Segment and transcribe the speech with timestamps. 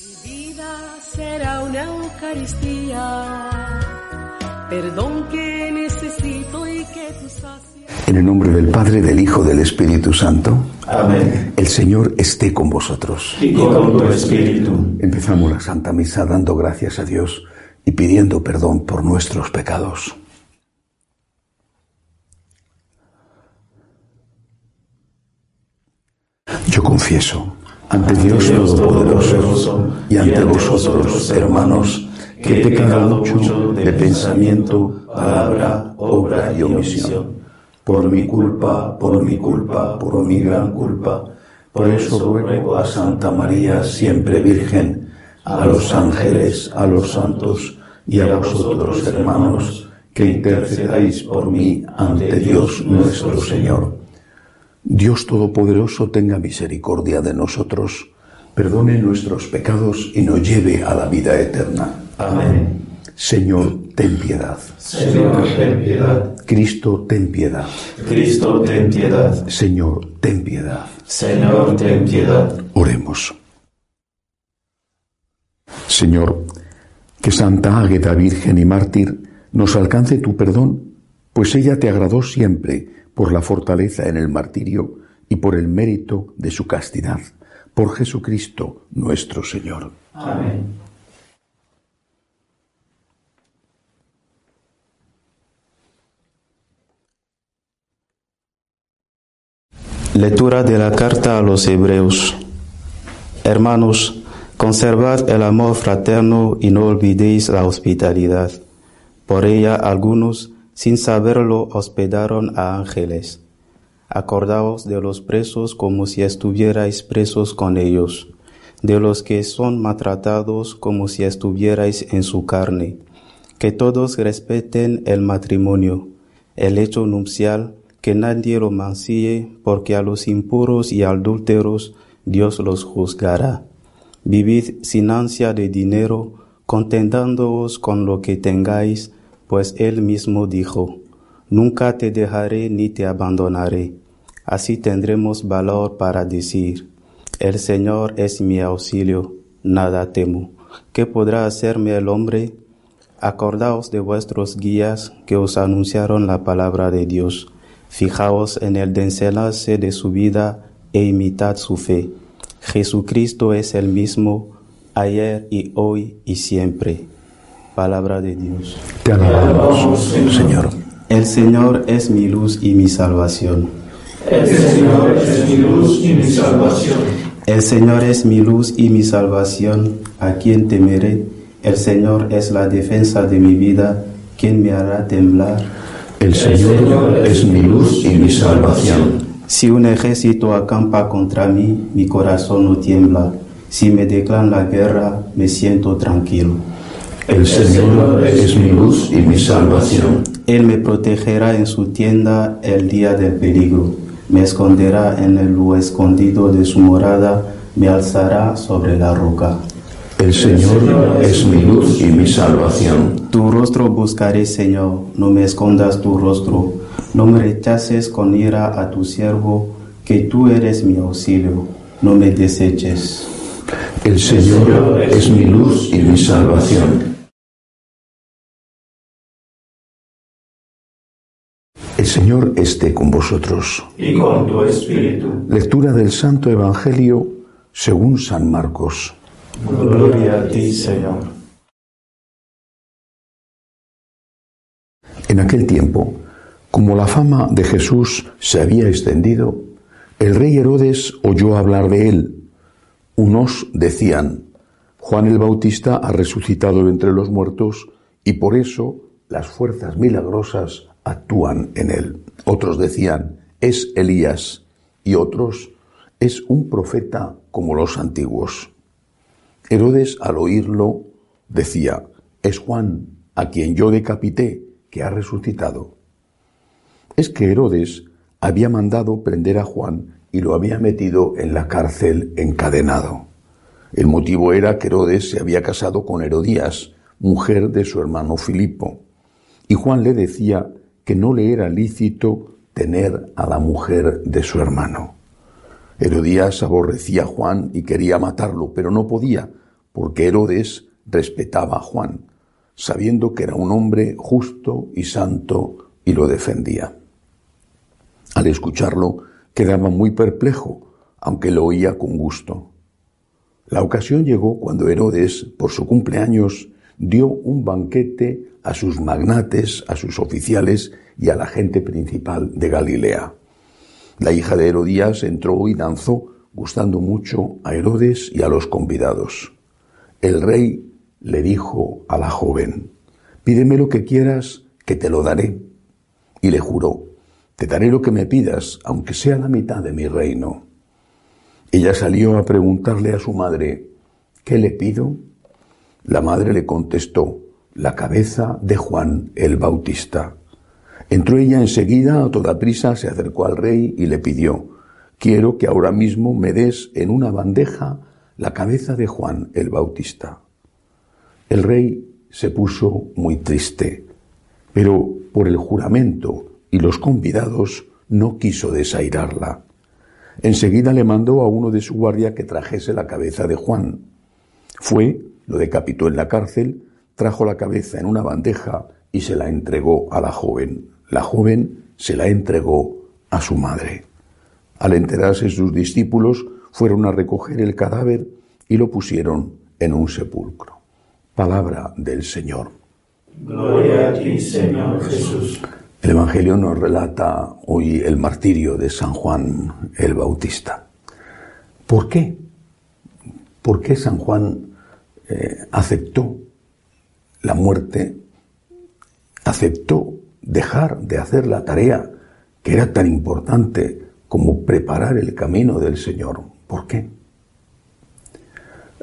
[0.00, 3.28] Mi vida será una Eucaristía,
[4.70, 8.08] perdón que necesito y que tú sacias.
[8.08, 10.56] En el nombre del Padre, del Hijo, del Espíritu Santo.
[10.86, 11.52] Amén.
[11.54, 13.36] El Señor esté con vosotros.
[13.42, 14.96] Y con tu espíritu.
[15.00, 17.44] Empezamos la Santa Misa dando gracias a Dios
[17.84, 20.16] y pidiendo perdón por nuestros pecados.
[26.68, 27.59] Yo confieso
[27.90, 32.08] ante Dios Todopoderoso y ante vosotros, hermanos,
[32.40, 37.40] que he pecado mucho de pensamiento, palabra, obra y omisión.
[37.82, 41.24] Por mi culpa, por mi culpa, por mi gran culpa.
[41.72, 45.10] Por eso ruego a Santa María, siempre Virgen,
[45.44, 47.76] a los ángeles, a los santos
[48.06, 53.99] y a vosotros, hermanos, que intercedáis por mí ante Dios nuestro Señor.
[54.82, 58.10] Dios Todopoderoso tenga misericordia de nosotros,
[58.54, 61.94] perdone nuestros pecados y nos lleve a la vida eterna.
[62.18, 62.80] Amén.
[63.14, 64.58] Señor, ten piedad.
[64.78, 66.36] Señor, ten piedad.
[66.46, 67.66] Cristo, ten piedad.
[68.08, 69.46] Cristo, ten piedad.
[69.46, 70.86] Señor, ten piedad.
[71.04, 72.64] Señor, ten piedad.
[72.72, 73.34] Oremos.
[75.86, 76.46] Señor,
[77.20, 79.20] que Santa Águeda, Virgen y Mártir,
[79.52, 80.94] nos alcance tu perdón,
[81.34, 82.88] pues ella te agradó siempre
[83.20, 84.94] por la fortaleza en el martirio
[85.28, 87.20] y por el mérito de su castidad.
[87.74, 89.92] Por Jesucristo nuestro Señor.
[90.14, 90.64] Amén.
[100.14, 102.34] Lectura de la carta a los Hebreos.
[103.44, 104.22] Hermanos,
[104.56, 108.50] conservad el amor fraterno y no olvidéis la hospitalidad.
[109.26, 113.42] Por ella algunos, sin saberlo, hospedaron a ángeles.
[114.08, 118.28] Acordaos de los presos como si estuvierais presos con ellos,
[118.82, 122.96] de los que son maltratados como si estuvierais en su carne.
[123.58, 126.08] Que todos respeten el matrimonio,
[126.56, 132.84] el hecho nupcial, que nadie lo mancille, porque a los impuros y adúlteros Dios los
[132.84, 133.64] juzgará.
[134.24, 136.32] Vivid sin ansia de dinero,
[136.64, 139.12] contentándoos con lo que tengáis,
[139.50, 141.00] pues Él mismo dijo,
[141.48, 143.94] Nunca te dejaré ni te abandonaré.
[144.44, 146.88] Así tendremos valor para decir,
[147.40, 149.34] El Señor es mi auxilio,
[149.64, 150.52] nada temo.
[150.92, 152.54] ¿Qué podrá hacerme el hombre?
[153.18, 157.48] Acordaos de vuestros guías que os anunciaron la palabra de Dios.
[157.88, 162.08] Fijaos en el desenlace de su vida e imitad su fe.
[162.60, 164.50] Jesucristo es el mismo
[164.94, 167.08] ayer y hoy y siempre.
[167.80, 168.76] Palabra de Dios.
[169.04, 170.68] Te alabamos, Señor.
[171.08, 173.70] El Señor es mi luz y mi salvación.
[174.30, 176.98] El Señor es mi luz y mi salvación.
[177.46, 179.94] El Señor es mi luz y mi salvación.
[180.18, 181.24] ¿A quién temeré?
[181.62, 184.04] El Señor es la defensa de mi vida.
[184.36, 185.64] ¿Quién me hará temblar?
[186.20, 189.24] El Señor es mi luz y mi salvación.
[189.46, 193.32] Si un ejército acampa contra mí, mi corazón no tiembla.
[193.70, 196.56] Si me declaran la guerra, me siento tranquilo.
[197.30, 200.24] El Señor es mi luz y mi salvación.
[200.48, 203.94] Él me protegerá en su tienda el día del peligro.
[204.28, 207.54] Me esconderá en el lugar escondido de su morada.
[207.76, 209.58] Me alzará sobre la roca.
[210.18, 213.28] El Señor es mi luz y mi salvación.
[213.30, 215.02] Tu rostro buscaré, Señor.
[215.14, 216.72] No me escondas tu rostro.
[217.14, 219.68] No me rechaces con ira a tu siervo,
[220.04, 221.68] que tú eres mi auxilio.
[222.02, 223.28] No me deseches.
[224.02, 227.09] El Señor es mi luz y mi salvación.
[232.10, 233.86] Señor esté con vosotros.
[233.96, 235.44] Y con tu espíritu.
[235.48, 237.24] Lectura del Santo Evangelio
[237.72, 239.14] según San Marcos.
[239.64, 241.20] Gloria a ti, Señor.
[245.28, 246.14] En aquel tiempo,
[246.72, 249.60] como la fama de Jesús se había extendido,
[250.18, 252.50] el rey Herodes oyó hablar de él.
[253.14, 254.46] Unos decían,
[254.98, 257.86] Juan el Bautista ha resucitado entre los muertos
[258.24, 258.96] y por eso
[259.28, 262.22] las fuerzas milagrosas actúan en él.
[262.44, 264.64] Otros decían, es Elías
[265.04, 265.70] y otros,
[266.18, 268.70] es un profeta como los antiguos.
[269.68, 271.02] Herodes al oírlo
[271.48, 272.04] decía,
[272.42, 275.96] es Juan, a quien yo decapité, que ha resucitado.
[277.16, 278.04] Es que Herodes
[278.40, 283.26] había mandado prender a Juan y lo había metido en la cárcel encadenado.
[283.92, 289.02] El motivo era que Herodes se había casado con Herodías, mujer de su hermano Filipo,
[289.68, 290.68] y Juan le decía
[291.10, 295.16] que no le era lícito tener a la mujer de su hermano.
[295.98, 299.50] Herodías aborrecía a Juan y quería matarlo, pero no podía,
[299.90, 302.20] porque Herodes respetaba a Juan,
[302.76, 306.96] sabiendo que era un hombre justo y santo y lo defendía.
[308.36, 312.70] Al escucharlo quedaba muy perplejo, aunque lo oía con gusto.
[313.66, 316.68] La ocasión llegó cuando Herodes, por su cumpleaños,
[316.98, 322.68] dio un banquete a sus magnates, a sus oficiales y a la gente principal de
[322.68, 323.34] Galilea.
[324.18, 329.52] La hija de Herodías entró y danzó, gustando mucho a Herodes y a los convidados.
[330.20, 332.90] El rey le dijo a la joven,
[333.44, 335.58] pídeme lo que quieras, que te lo daré.
[336.42, 337.04] Y le juró,
[337.56, 340.66] te daré lo que me pidas, aunque sea la mitad de mi reino.
[341.72, 343.86] Ella salió a preguntarle a su madre,
[344.44, 345.14] ¿qué le pido?
[346.04, 347.38] La madre le contestó,
[347.74, 350.34] la cabeza de Juan el Bautista.
[351.08, 354.68] Entró ella enseguida, a toda prisa, se acercó al rey y le pidió,
[355.18, 358.00] quiero que ahora mismo me des en una bandeja
[358.36, 360.40] la cabeza de Juan el Bautista.
[361.48, 364.06] El rey se puso muy triste,
[364.72, 369.64] pero por el juramento y los convidados no quiso desairarla.
[370.42, 374.00] Enseguida le mandó a uno de su guardia que trajese la cabeza de Juan.
[374.80, 376.82] Fue, lo decapitó en la cárcel,
[377.20, 380.86] trajo la cabeza en una bandeja y se la entregó a la joven.
[381.10, 382.96] La joven se la entregó
[383.28, 384.06] a su madre.
[384.78, 388.26] Al enterarse sus discípulos, fueron a recoger el cadáver
[388.70, 390.78] y lo pusieron en un sepulcro.
[391.34, 392.70] Palabra del Señor.
[393.44, 395.60] Gloria a ti, Señor Jesús.
[396.00, 400.86] El Evangelio nos relata hoy el martirio de San Juan el Bautista.
[401.86, 402.34] ¿Por qué?
[403.60, 404.70] ¿Por qué San Juan
[405.28, 406.39] eh, aceptó
[407.42, 408.16] la muerte,
[409.44, 412.10] aceptó dejar de hacer la tarea
[412.62, 416.42] que era tan importante como preparar el camino del Señor?
[416.66, 417.08] ¿Por qué?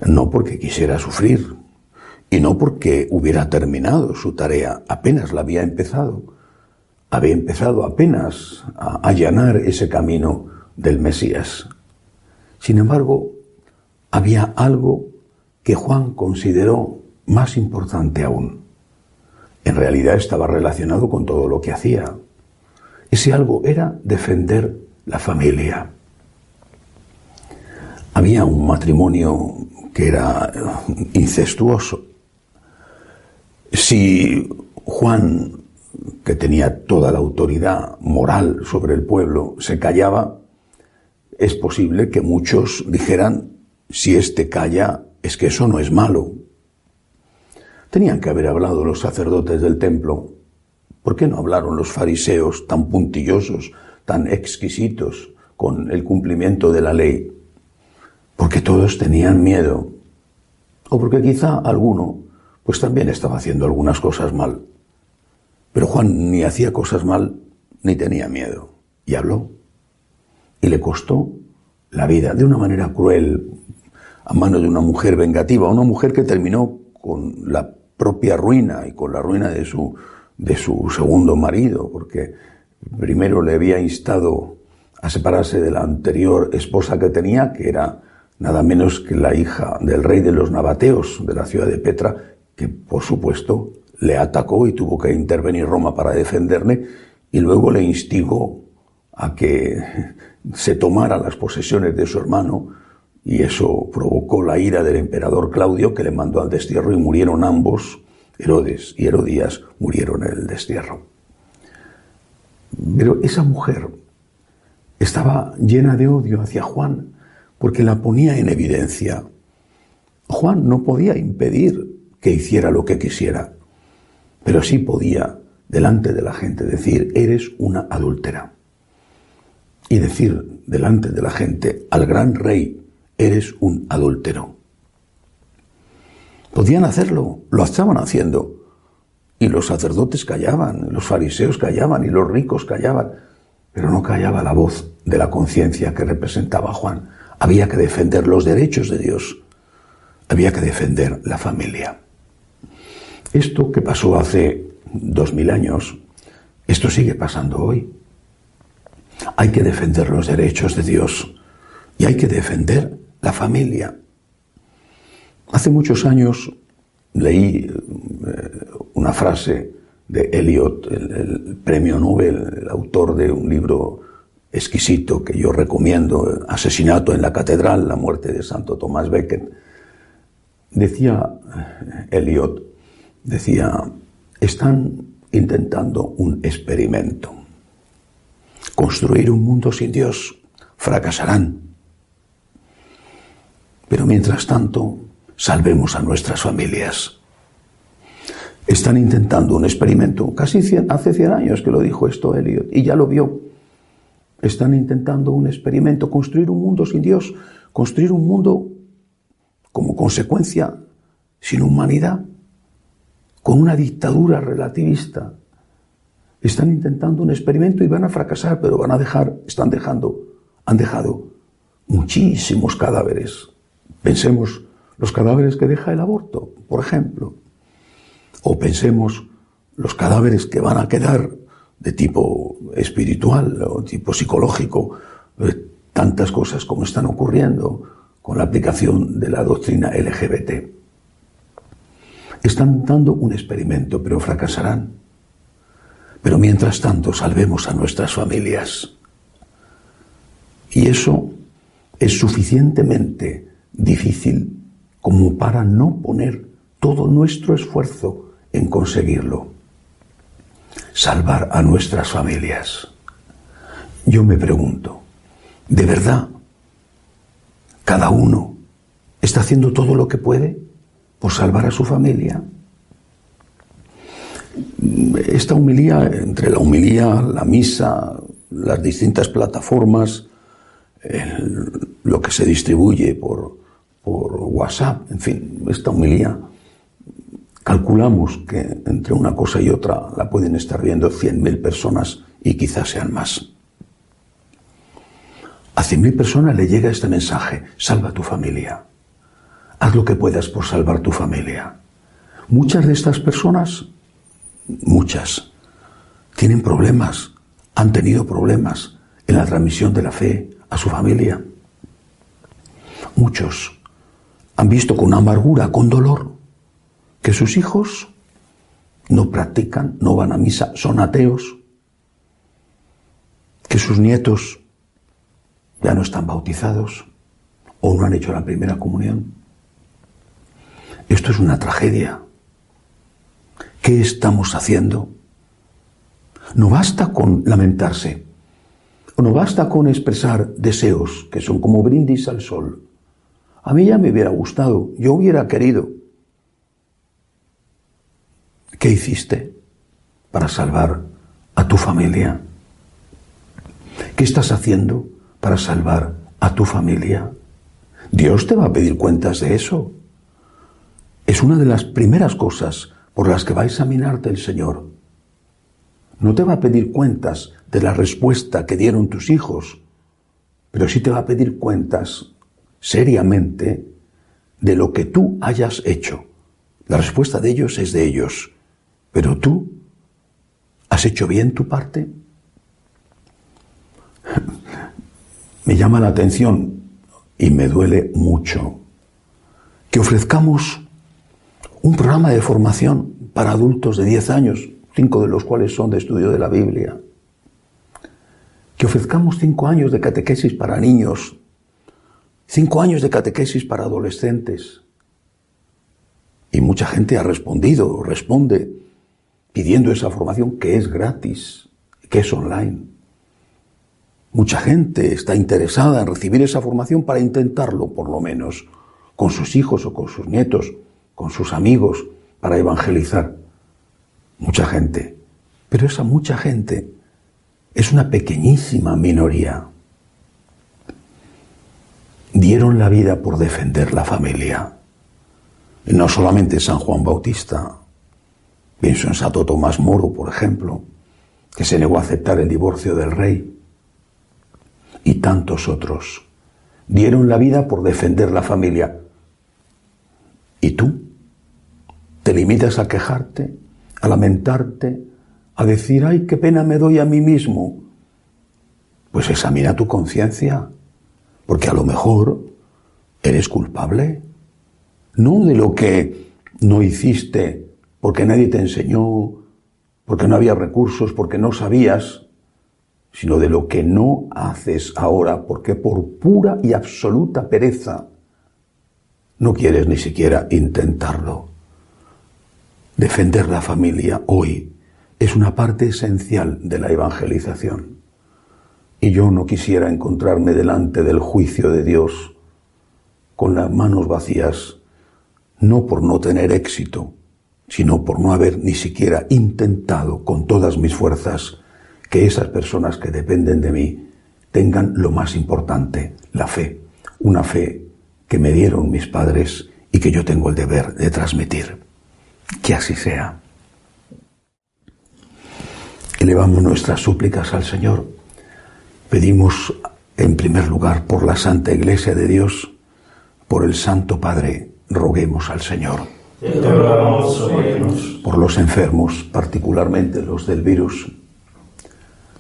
[0.05, 1.55] No porque quisiera sufrir
[2.29, 6.37] y no porque hubiera terminado su tarea, apenas la había empezado
[7.09, 11.67] había empezado apenas a allanar ese camino del Mesías.
[12.59, 13.31] Sin embargo,
[14.11, 15.05] había algo
[15.63, 16.96] que Juan consideró
[17.27, 18.63] más importante aún.
[19.63, 22.15] En realidad estaba relacionado con todo lo que hacía.
[23.11, 24.75] Ese algo era defender
[25.05, 25.89] la familia.
[28.13, 29.55] Había un matrimonio
[29.93, 30.51] que era
[31.13, 32.01] incestuoso.
[33.71, 34.49] Si
[34.85, 35.57] Juan
[36.23, 40.39] que tenía toda la autoridad moral sobre el pueblo, se callaba,
[41.37, 43.51] es posible que muchos dijeran,
[43.89, 46.33] si éste calla, es que eso no es malo.
[47.89, 50.33] Tenían que haber hablado los sacerdotes del templo.
[51.03, 53.71] ¿Por qué no hablaron los fariseos tan puntillosos,
[54.05, 57.31] tan exquisitos con el cumplimiento de la ley?
[58.35, 59.89] Porque todos tenían miedo.
[60.89, 62.19] O porque quizá alguno,
[62.63, 64.61] pues también estaba haciendo algunas cosas mal.
[65.71, 67.39] Pero Juan ni hacía cosas mal
[67.83, 68.69] ni tenía miedo.
[69.05, 69.49] Y habló.
[70.59, 71.29] Y le costó
[71.91, 73.51] la vida de una manera cruel
[74.25, 78.93] a manos de una mujer vengativa, una mujer que terminó con la propia ruina y
[78.93, 79.95] con la ruina de su,
[80.37, 82.35] de su segundo marido, porque
[82.97, 84.55] primero le había instado
[85.01, 88.01] a separarse de la anterior esposa que tenía, que era
[88.39, 92.15] nada menos que la hija del rey de los nabateos de la ciudad de Petra,
[92.55, 96.87] que por supuesto le atacó y tuvo que intervenir Roma para defenderle
[97.31, 98.61] y luego le instigó
[99.13, 99.81] a que
[100.53, 102.69] se tomara las posesiones de su hermano
[103.27, 107.43] y eso provocó la ira del emperador Claudio que le mandó al destierro y murieron
[107.43, 107.99] ambos,
[108.39, 111.01] Herodes y Herodías murieron en el destierro.
[112.97, 113.89] Pero esa mujer
[114.99, 117.13] estaba llena de odio hacia Juan
[117.57, 119.23] porque la ponía en evidencia.
[120.27, 123.57] Juan no podía impedir que hiciera lo que quisiera
[124.47, 128.53] pero sí podía delante de la gente decir, eres una adúltera.
[129.89, 132.79] Y decir delante de la gente, al gran rey,
[133.17, 134.55] eres un adúltero.
[136.53, 138.55] Podían hacerlo, lo estaban haciendo.
[139.39, 143.11] Y los sacerdotes callaban, los fariseos callaban y los ricos callaban,
[143.71, 147.09] pero no callaba la voz de la conciencia que representaba Juan.
[147.37, 149.37] Había que defender los derechos de Dios,
[150.27, 151.99] había que defender la familia.
[153.31, 155.99] Esto que pasó hace dos mil años,
[156.65, 157.93] esto sigue pasando hoy.
[159.35, 161.35] Hay que defender los derechos de Dios
[161.99, 162.97] y hay que defender
[163.27, 163.93] la familia.
[165.51, 166.49] Hace muchos años
[167.13, 169.69] leí eh, una frase
[170.07, 173.99] de Eliot, el, premio Nobel, el autor de un libro
[174.49, 179.43] exquisito que yo recomiendo, Asesinato en la Catedral, la muerte de Santo Tomás Becket
[180.71, 181.29] Decía
[182.09, 182.63] Eliot,
[183.25, 183.91] decía,
[184.39, 187.33] están intentando un experimento.
[188.73, 190.37] Construir un mundo sin Dios.
[190.77, 191.66] Fracasarán.
[193.87, 194.97] Pero mientras tanto,
[195.35, 197.17] salvemos a nuestras familias.
[198.65, 202.95] Están intentando un experimento, casi hace 100 años que lo dijo esto Eliot, y ya
[202.95, 203.39] lo vio.
[204.41, 207.33] Están intentando un experimento, construir un mundo sin Dios,
[207.71, 208.67] construir un mundo
[209.71, 210.75] como consecuencia
[211.39, 212.25] sin humanidad,
[213.41, 215.33] con una dictadura relativista.
[216.41, 220.19] Están intentando un experimento y van a fracasar, pero van a dejar, están dejando,
[220.65, 221.27] han dejado
[221.87, 223.47] muchísimos cadáveres.
[224.01, 224.61] Pensemos
[224.97, 227.35] los cadáveres que deja el aborto, por ejemplo.
[228.43, 229.25] O pensemos
[229.75, 231.29] los cadáveres que van a quedar
[231.79, 234.97] de tipo espiritual o tipo psicológico,
[235.93, 237.83] tantas cosas como están ocurriendo
[238.21, 240.51] con la aplicación de la doctrina LGBT.
[242.43, 244.91] Están dando un experimento, pero fracasarán.
[246.21, 248.93] Pero mientras tanto, salvemos a nuestras familias.
[250.71, 251.29] Y eso
[251.99, 254.57] es suficientemente difícil
[254.99, 256.45] como para no poner
[256.79, 259.47] todo nuestro esfuerzo en conseguirlo.
[260.93, 262.87] Salvar a nuestras familias.
[264.05, 265.01] Yo me pregunto,
[265.69, 266.27] ¿de verdad
[267.85, 268.57] cada uno
[269.21, 270.57] está haciendo todo lo que puede
[271.19, 272.41] por salvar a su familia?
[275.27, 278.13] Esta humilía, entre la humilía, la misa,
[278.49, 280.25] las distintas plataformas,
[282.03, 283.57] lo que se distribuye por,
[284.07, 286.39] por WhatsApp, en fin, esta humilía,
[287.61, 292.91] calculamos que entre una cosa y otra la pueden estar viendo 100.000 personas y quizás
[292.91, 293.49] sean más.
[295.75, 298.81] A 100.000 personas le llega este mensaje, salva tu familia.
[299.77, 301.75] Haz lo que puedas por salvar tu familia.
[302.47, 303.87] Muchas de estas personas,
[304.67, 305.51] muchas,
[306.37, 307.33] tienen problemas,
[307.75, 308.97] han tenido problemas
[309.27, 311.43] en la transmisión de la fe a su familia.
[313.17, 313.76] Muchos
[314.57, 316.31] han visto con amargura, con dolor,
[317.21, 318.09] que sus hijos
[319.07, 321.57] no practican, no van a misa, son ateos,
[323.69, 324.59] que sus nietos
[325.81, 327.05] ya no están bautizados
[327.81, 329.33] o no han hecho la primera comunión.
[331.07, 332.21] Esto es una tragedia.
[333.81, 335.09] ¿Qué estamos haciendo?
[336.55, 338.25] No basta con lamentarse,
[339.17, 342.86] no basta con expresar deseos que son como brindis al sol.
[343.67, 345.89] A mí ya me hubiera gustado, yo hubiera querido.
[348.79, 349.53] ¿Qué hiciste
[350.31, 351.01] para salvar
[351.53, 352.39] a tu familia?
[354.15, 355.09] ¿Qué estás haciendo
[355.41, 357.29] para salvar a tu familia?
[358.09, 359.91] Dios te va a pedir cuentas de eso.
[361.25, 364.85] Es una de las primeras cosas por las que va a examinarte el Señor.
[366.21, 369.81] No te va a pedir cuentas de la respuesta que dieron tus hijos,
[370.71, 372.36] pero sí te va a pedir cuentas
[372.87, 373.85] seriamente
[374.61, 376.23] de lo que tú hayas hecho.
[376.87, 378.53] La respuesta de ellos es de ellos.
[379.11, 379.73] Pero tú,
[380.87, 382.07] ¿has hecho bien tu parte?
[385.65, 386.81] me llama la atención
[387.37, 388.79] y me duele mucho
[389.91, 390.81] que ofrezcamos
[391.81, 395.97] un programa de formación para adultos de 10 años, cinco de los cuales son de
[395.97, 396.97] estudio de la Biblia.
[398.77, 401.37] Que ofrezcamos cinco años de catequesis para niños
[402.47, 404.81] Cinco años de catequesis para adolescentes.
[406.49, 408.71] Y mucha gente ha respondido, responde,
[409.51, 411.67] pidiendo esa formación que es gratis,
[412.09, 412.83] que es online.
[414.31, 418.65] Mucha gente está interesada en recibir esa formación para intentarlo, por lo menos,
[419.17, 420.71] con sus hijos o con sus nietos,
[421.15, 422.05] con sus amigos,
[422.39, 423.35] para evangelizar.
[424.39, 425.17] Mucha gente.
[425.67, 426.89] Pero esa mucha gente
[427.73, 429.67] es una pequeñísima minoría
[432.47, 434.77] dieron la vida por defender la familia.
[435.87, 437.75] No solamente San Juan Bautista,
[438.79, 440.81] pienso en Santo Tomás Moro, por ejemplo,
[441.53, 443.53] que se negó a aceptar el divorcio del rey,
[445.03, 446.25] y tantos otros
[446.87, 448.97] dieron la vida por defender la familia.
[450.61, 451.01] ¿Y tú?
[452.23, 453.57] ¿Te limitas a quejarte,
[453.99, 455.03] a lamentarte,
[455.53, 457.83] a decir, ay, qué pena me doy a mí mismo?
[459.11, 460.69] Pues examina tu conciencia
[461.47, 462.39] porque a lo mejor
[463.23, 464.21] eres culpable.
[465.15, 466.27] No de lo que
[466.59, 467.65] no hiciste
[467.99, 469.31] porque nadie te enseñó,
[470.05, 472.27] porque no había recursos, porque no sabías,
[473.11, 478.07] sino de lo que no haces ahora, porque por pura y absoluta pereza
[479.39, 481.49] no quieres ni siquiera intentarlo.
[482.95, 484.73] Defender la familia hoy
[485.19, 487.97] es una parte esencial de la evangelización.
[488.99, 492.35] Y yo no quisiera encontrarme delante del juicio de Dios
[493.35, 494.77] con las manos vacías,
[495.59, 497.13] no por no tener éxito,
[497.67, 501.59] sino por no haber ni siquiera intentado con todas mis fuerzas
[502.09, 504.09] que esas personas que dependen de mí
[504.51, 506.81] tengan lo más importante, la fe,
[507.19, 507.85] una fe
[508.27, 511.77] que me dieron mis padres y que yo tengo el deber de transmitir.
[512.61, 513.39] Que así sea.
[516.19, 518.16] Elevamos nuestras súplicas al Señor.
[519.09, 519.73] Pedimos
[520.17, 522.71] en primer lugar por la Santa Iglesia de Dios,
[523.47, 526.01] por el Santo Padre, roguemos al Señor.
[528.23, 531.09] Por los enfermos, particularmente los del virus,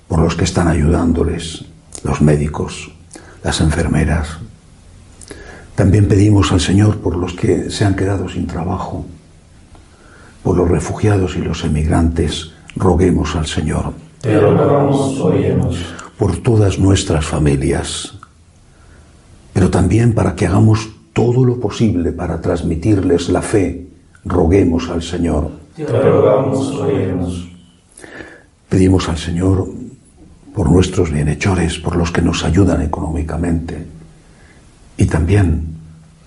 [0.07, 1.65] por los que están ayudándoles,
[2.03, 2.91] los médicos,
[3.43, 4.37] las enfermeras.
[5.75, 9.05] También pedimos al Señor por los que se han quedado sin trabajo,
[10.43, 13.93] por los refugiados y los emigrantes, roguemos al Señor.
[14.21, 15.17] Te rogamos,
[16.17, 18.17] Por todas nuestras familias,
[19.53, 23.87] pero también para que hagamos todo lo posible para transmitirles la fe,
[24.23, 25.51] roguemos al Señor.
[25.75, 26.73] Te rogamos,
[28.69, 29.67] Pedimos al Señor
[30.53, 33.85] por nuestros bienhechores, por los que nos ayudan económicamente
[34.97, 35.77] y también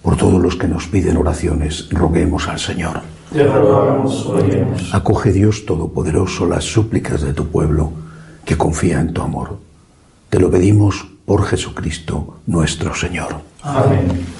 [0.03, 3.01] por todos los que nos piden oraciones, roguemos al Señor.
[3.33, 4.95] Te rogamos, oremos.
[4.95, 7.93] Acoge Dios Todopoderoso las súplicas de tu pueblo
[8.45, 9.59] que confía en tu amor.
[10.31, 13.41] Te lo pedimos por Jesucristo nuestro Señor.
[13.63, 14.40] Amén.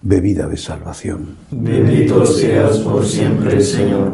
[0.00, 1.36] bebida de salvación.
[1.50, 4.12] Bendito seas por siempre, Señor.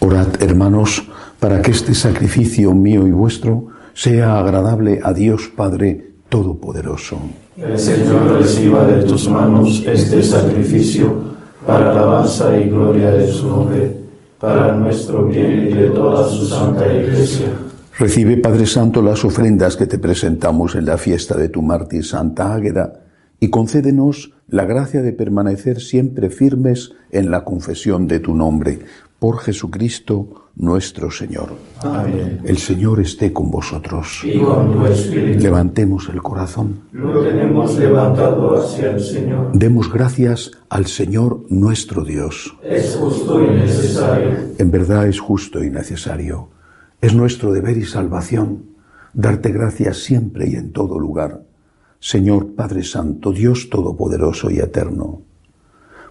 [0.00, 1.02] Orad, hermanos,
[1.40, 7.18] para que este sacrificio mío y vuestro sea agradable a Dios Padre Todopoderoso.
[7.56, 13.96] El Señor reciba de tus manos este sacrificio para alabanza y gloria de su nombre,
[14.38, 17.48] para nuestro bien y de toda su santa iglesia
[17.98, 22.52] Recibe, Padre Santo, las ofrendas que te presentamos en la fiesta de tu mártir Santa
[22.52, 23.00] Águeda
[23.40, 28.80] y concédenos la gracia de permanecer siempre firmes en la confesión de tu nombre.
[29.18, 31.54] Por Jesucristo nuestro Señor.
[31.80, 32.42] Amén.
[32.44, 34.20] El Señor esté con vosotros.
[34.24, 35.42] Y con tu espíritu.
[35.42, 36.80] Levantemos el corazón.
[36.92, 39.52] Lo tenemos levantado hacia el Señor.
[39.54, 42.54] Demos gracias al Señor nuestro Dios.
[42.62, 44.32] Es justo y necesario.
[44.58, 46.50] En verdad es justo y necesario.
[47.00, 48.76] Es nuestro deber y salvación
[49.12, 51.42] darte gracias siempre y en todo lugar,
[52.00, 55.22] Señor Padre Santo, Dios Todopoderoso y Eterno.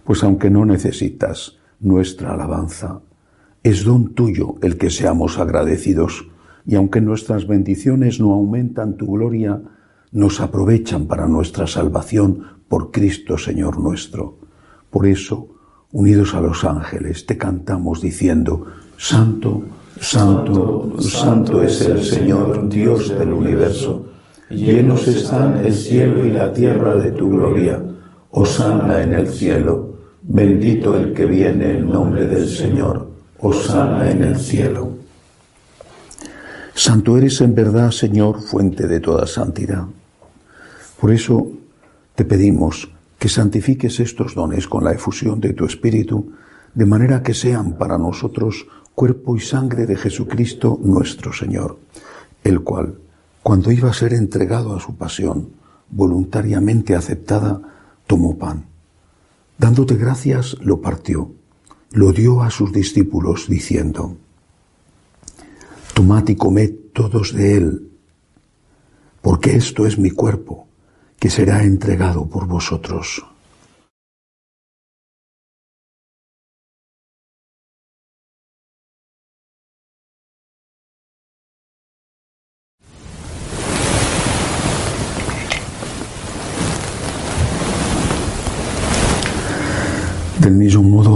[0.04, 3.00] Pues aunque no necesitas nuestra alabanza,
[3.62, 6.28] es don tuyo el que seamos agradecidos,
[6.64, 9.60] y aunque nuestras bendiciones no aumentan tu gloria,
[10.12, 14.38] nos aprovechan para nuestra salvación por Cristo Señor nuestro.
[14.90, 15.48] Por eso,
[15.92, 19.64] unidos a los ángeles, te cantamos diciendo, Santo,
[20.00, 24.06] Santo, santo es el Señor, Dios del universo.
[24.50, 27.82] Llenos están el cielo y la tierra de tu gloria.
[28.30, 29.96] Osana en el cielo.
[30.22, 33.08] Bendito el que viene en nombre del Señor.
[33.40, 34.90] Osana en el cielo.
[36.74, 39.86] Santo eres en verdad, Señor, fuente de toda santidad.
[41.00, 41.48] Por eso
[42.14, 46.32] te pedimos que santifiques estos dones con la efusión de tu Espíritu,
[46.76, 51.78] de manera que sean para nosotros cuerpo y sangre de Jesucristo nuestro Señor,
[52.44, 52.98] el cual,
[53.42, 55.48] cuando iba a ser entregado a su pasión,
[55.88, 57.60] voluntariamente aceptada,
[58.06, 58.66] tomó pan,
[59.58, 61.32] Dándote gracias, lo partió,
[61.92, 64.18] lo dio a sus discípulos, diciendo,
[65.94, 67.90] Tomad y comed todos de él,
[69.22, 70.68] porque esto es mi cuerpo,
[71.18, 73.24] que será entregado por vosotros.
[90.46, 91.15] Del mismo modo,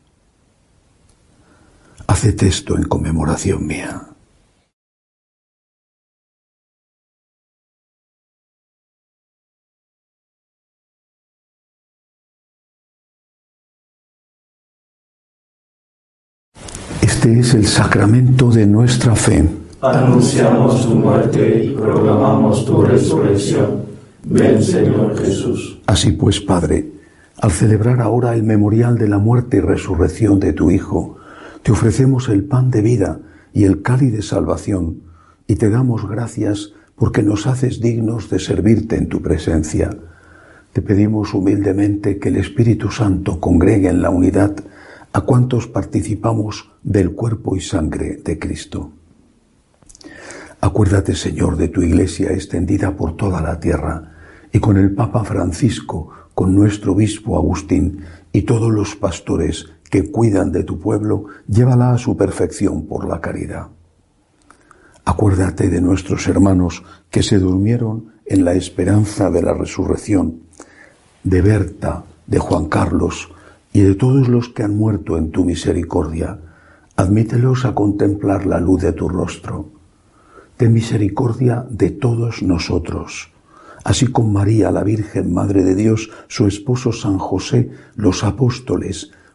[2.11, 4.01] Haced esto en conmemoración mía.
[17.01, 19.47] Este es el sacramento de nuestra fe.
[19.81, 23.85] Anunciamos tu muerte y proclamamos tu resurrección.
[24.25, 25.79] Ven, Señor Jesús.
[25.87, 26.91] Así pues, Padre,
[27.37, 31.20] al celebrar ahora el memorial de la muerte y resurrección de tu Hijo,
[31.63, 33.19] te ofrecemos el pan de vida
[33.53, 35.03] y el cáliz de salvación,
[35.47, 39.89] y te damos gracias porque nos haces dignos de servirte en tu presencia.
[40.73, 44.55] Te pedimos humildemente que el Espíritu Santo congregue en la unidad
[45.13, 48.91] a cuantos participamos del cuerpo y sangre de Cristo.
[50.61, 54.11] Acuérdate, Señor, de tu Iglesia extendida por toda la tierra,
[54.53, 60.51] y con el Papa Francisco, con nuestro obispo Agustín y todos los pastores que cuidan
[60.51, 63.67] de tu pueblo, llévala a su perfección por la caridad.
[65.05, 70.39] Acuérdate de nuestros hermanos que se durmieron en la esperanza de la resurrección,
[71.23, 73.29] de Berta, de Juan Carlos
[73.73, 76.39] y de todos los que han muerto en tu misericordia.
[76.95, 79.69] Admítelos a contemplar la luz de tu rostro.
[80.57, 83.31] Ten misericordia de todos nosotros
[83.83, 89.11] así con María, la Virgen Madre de Dios, su esposo San José, los apóstoles,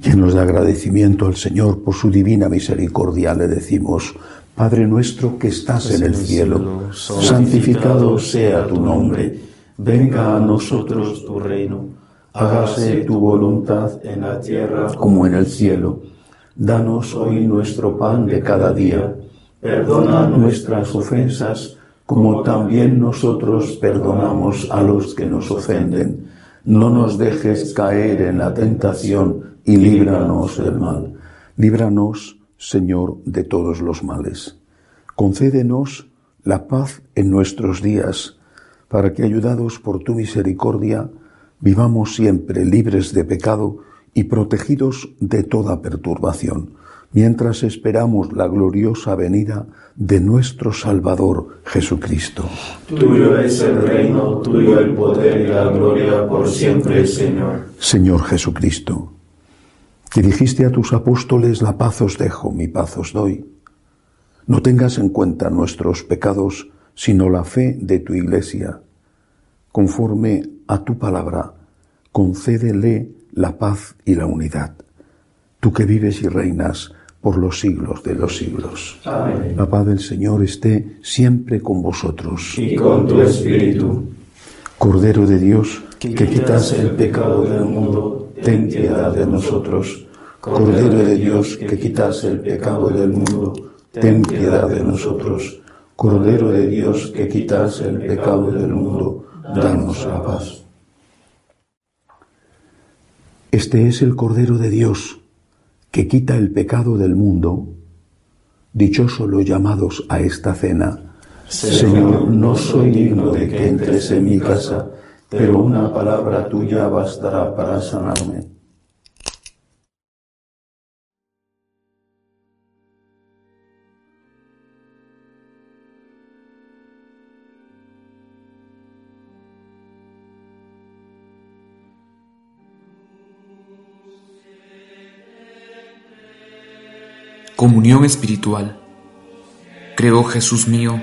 [0.00, 4.14] Llenos de agradecimiento al Señor por su divina misericordia, le decimos,
[4.54, 9.40] Padre nuestro que estás en el cielo, santificado sea tu nombre,
[9.76, 11.88] venga a nosotros tu reino,
[12.32, 16.00] hágase tu voluntad en la tierra como en el cielo.
[16.54, 19.16] Danos hoy nuestro pan de cada día,
[19.60, 26.28] perdona nuestras ofensas como también nosotros perdonamos a los que nos ofenden.
[26.64, 31.12] No nos dejes caer en la tentación y líbranos del mal.
[31.58, 34.56] Líbranos, Señor, de todos los males.
[35.14, 36.08] Concédenos
[36.42, 38.38] la paz en nuestros días,
[38.88, 41.10] para que, ayudados por tu misericordia,
[41.60, 43.80] vivamos siempre libres de pecado
[44.14, 46.70] y protegidos de toda perturbación,
[47.12, 52.48] mientras esperamos la gloriosa venida de nuestro Salvador Jesucristo.
[52.88, 57.66] Tuyo es el reino, tuyo el poder y la gloria por siempre, Señor.
[57.78, 59.17] Señor Jesucristo,
[60.10, 63.44] que dijiste a tus apóstoles, la paz os dejo, mi paz os doy.
[64.46, 68.80] No tengas en cuenta nuestros pecados, sino la fe de tu iglesia.
[69.70, 71.52] Conforme a tu palabra,
[72.12, 74.72] concédele la paz y la unidad.
[75.60, 79.00] Tú que vives y reinas por los siglos de los siglos.
[79.04, 79.54] Amén.
[79.56, 82.54] La paz del Señor esté siempre con vosotros.
[82.56, 84.04] Y con tu espíritu.
[84.78, 90.06] Cordero de Dios, que quitas el pecado del mundo, ten piedad de nosotros.
[90.40, 93.52] Cordero de Dios, que quitas el pecado del mundo,
[93.92, 95.60] ten piedad de nosotros.
[95.94, 100.62] Cordero de Dios, que quitas el pecado del mundo, danos la paz.
[103.50, 105.20] Este es el Cordero de Dios,
[105.90, 107.66] que quita el pecado del mundo.
[108.72, 111.14] Dichosos los llamados a esta cena.
[111.48, 114.86] Señor, no soy digno de que entres en mi casa,
[115.28, 118.58] pero una palabra tuya bastará para sanarme.
[137.54, 138.78] Comunión espiritual.
[139.96, 141.02] Creo, Jesús mío,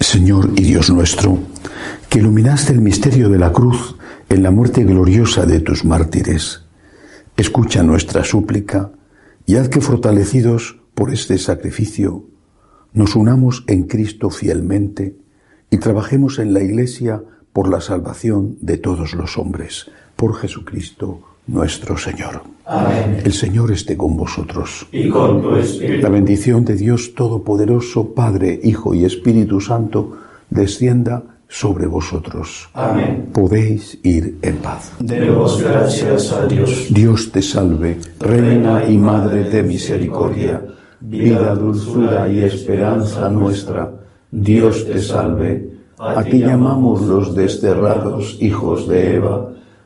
[0.00, 1.38] Señor y Dios nuestro,
[2.08, 3.96] que iluminaste el misterio de la cruz
[4.30, 6.64] en la muerte gloriosa de tus mártires,
[7.36, 8.92] escucha nuestra súplica
[9.44, 12.24] y haz que fortalecidos por este sacrificio,
[12.94, 15.16] nos unamos en Cristo fielmente
[15.70, 21.96] y trabajemos en la Iglesia por la salvación de todos los hombres, por Jesucristo nuestro
[21.96, 22.42] Señor.
[22.64, 23.22] Amén.
[23.24, 24.86] El Señor esté con vosotros.
[24.90, 26.02] Y con tu espíritu.
[26.02, 30.16] La bendición de Dios Todopoderoso, Padre, Hijo y Espíritu Santo,
[30.50, 32.68] descienda sobre vosotros.
[32.74, 33.30] Amén.
[33.32, 34.92] Podéis ir en paz.
[34.98, 36.88] Demos gracias a Dios.
[36.90, 40.60] Dios te salve, Reina y Madre de Misericordia,
[41.00, 43.92] vida, dulzura y esperanza nuestra.
[44.30, 45.70] Dios te salve.
[45.98, 49.55] A ti llamamos los desterrados hijos de Eva.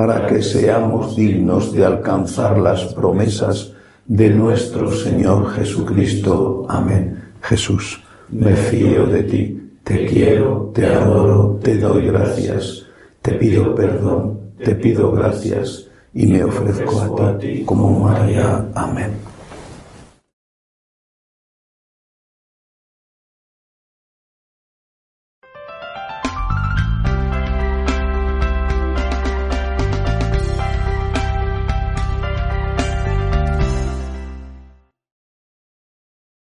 [0.00, 3.72] para que seamos dignos de alcanzar las promesas
[4.06, 6.64] de nuestro Señor Jesucristo.
[6.70, 7.22] Amén.
[7.42, 12.86] Jesús, me fío de ti, te quiero, te adoro, te doy gracias,
[13.20, 18.68] te pido perdón, te pido gracias y me ofrezco a ti como María.
[18.74, 19.29] Amén.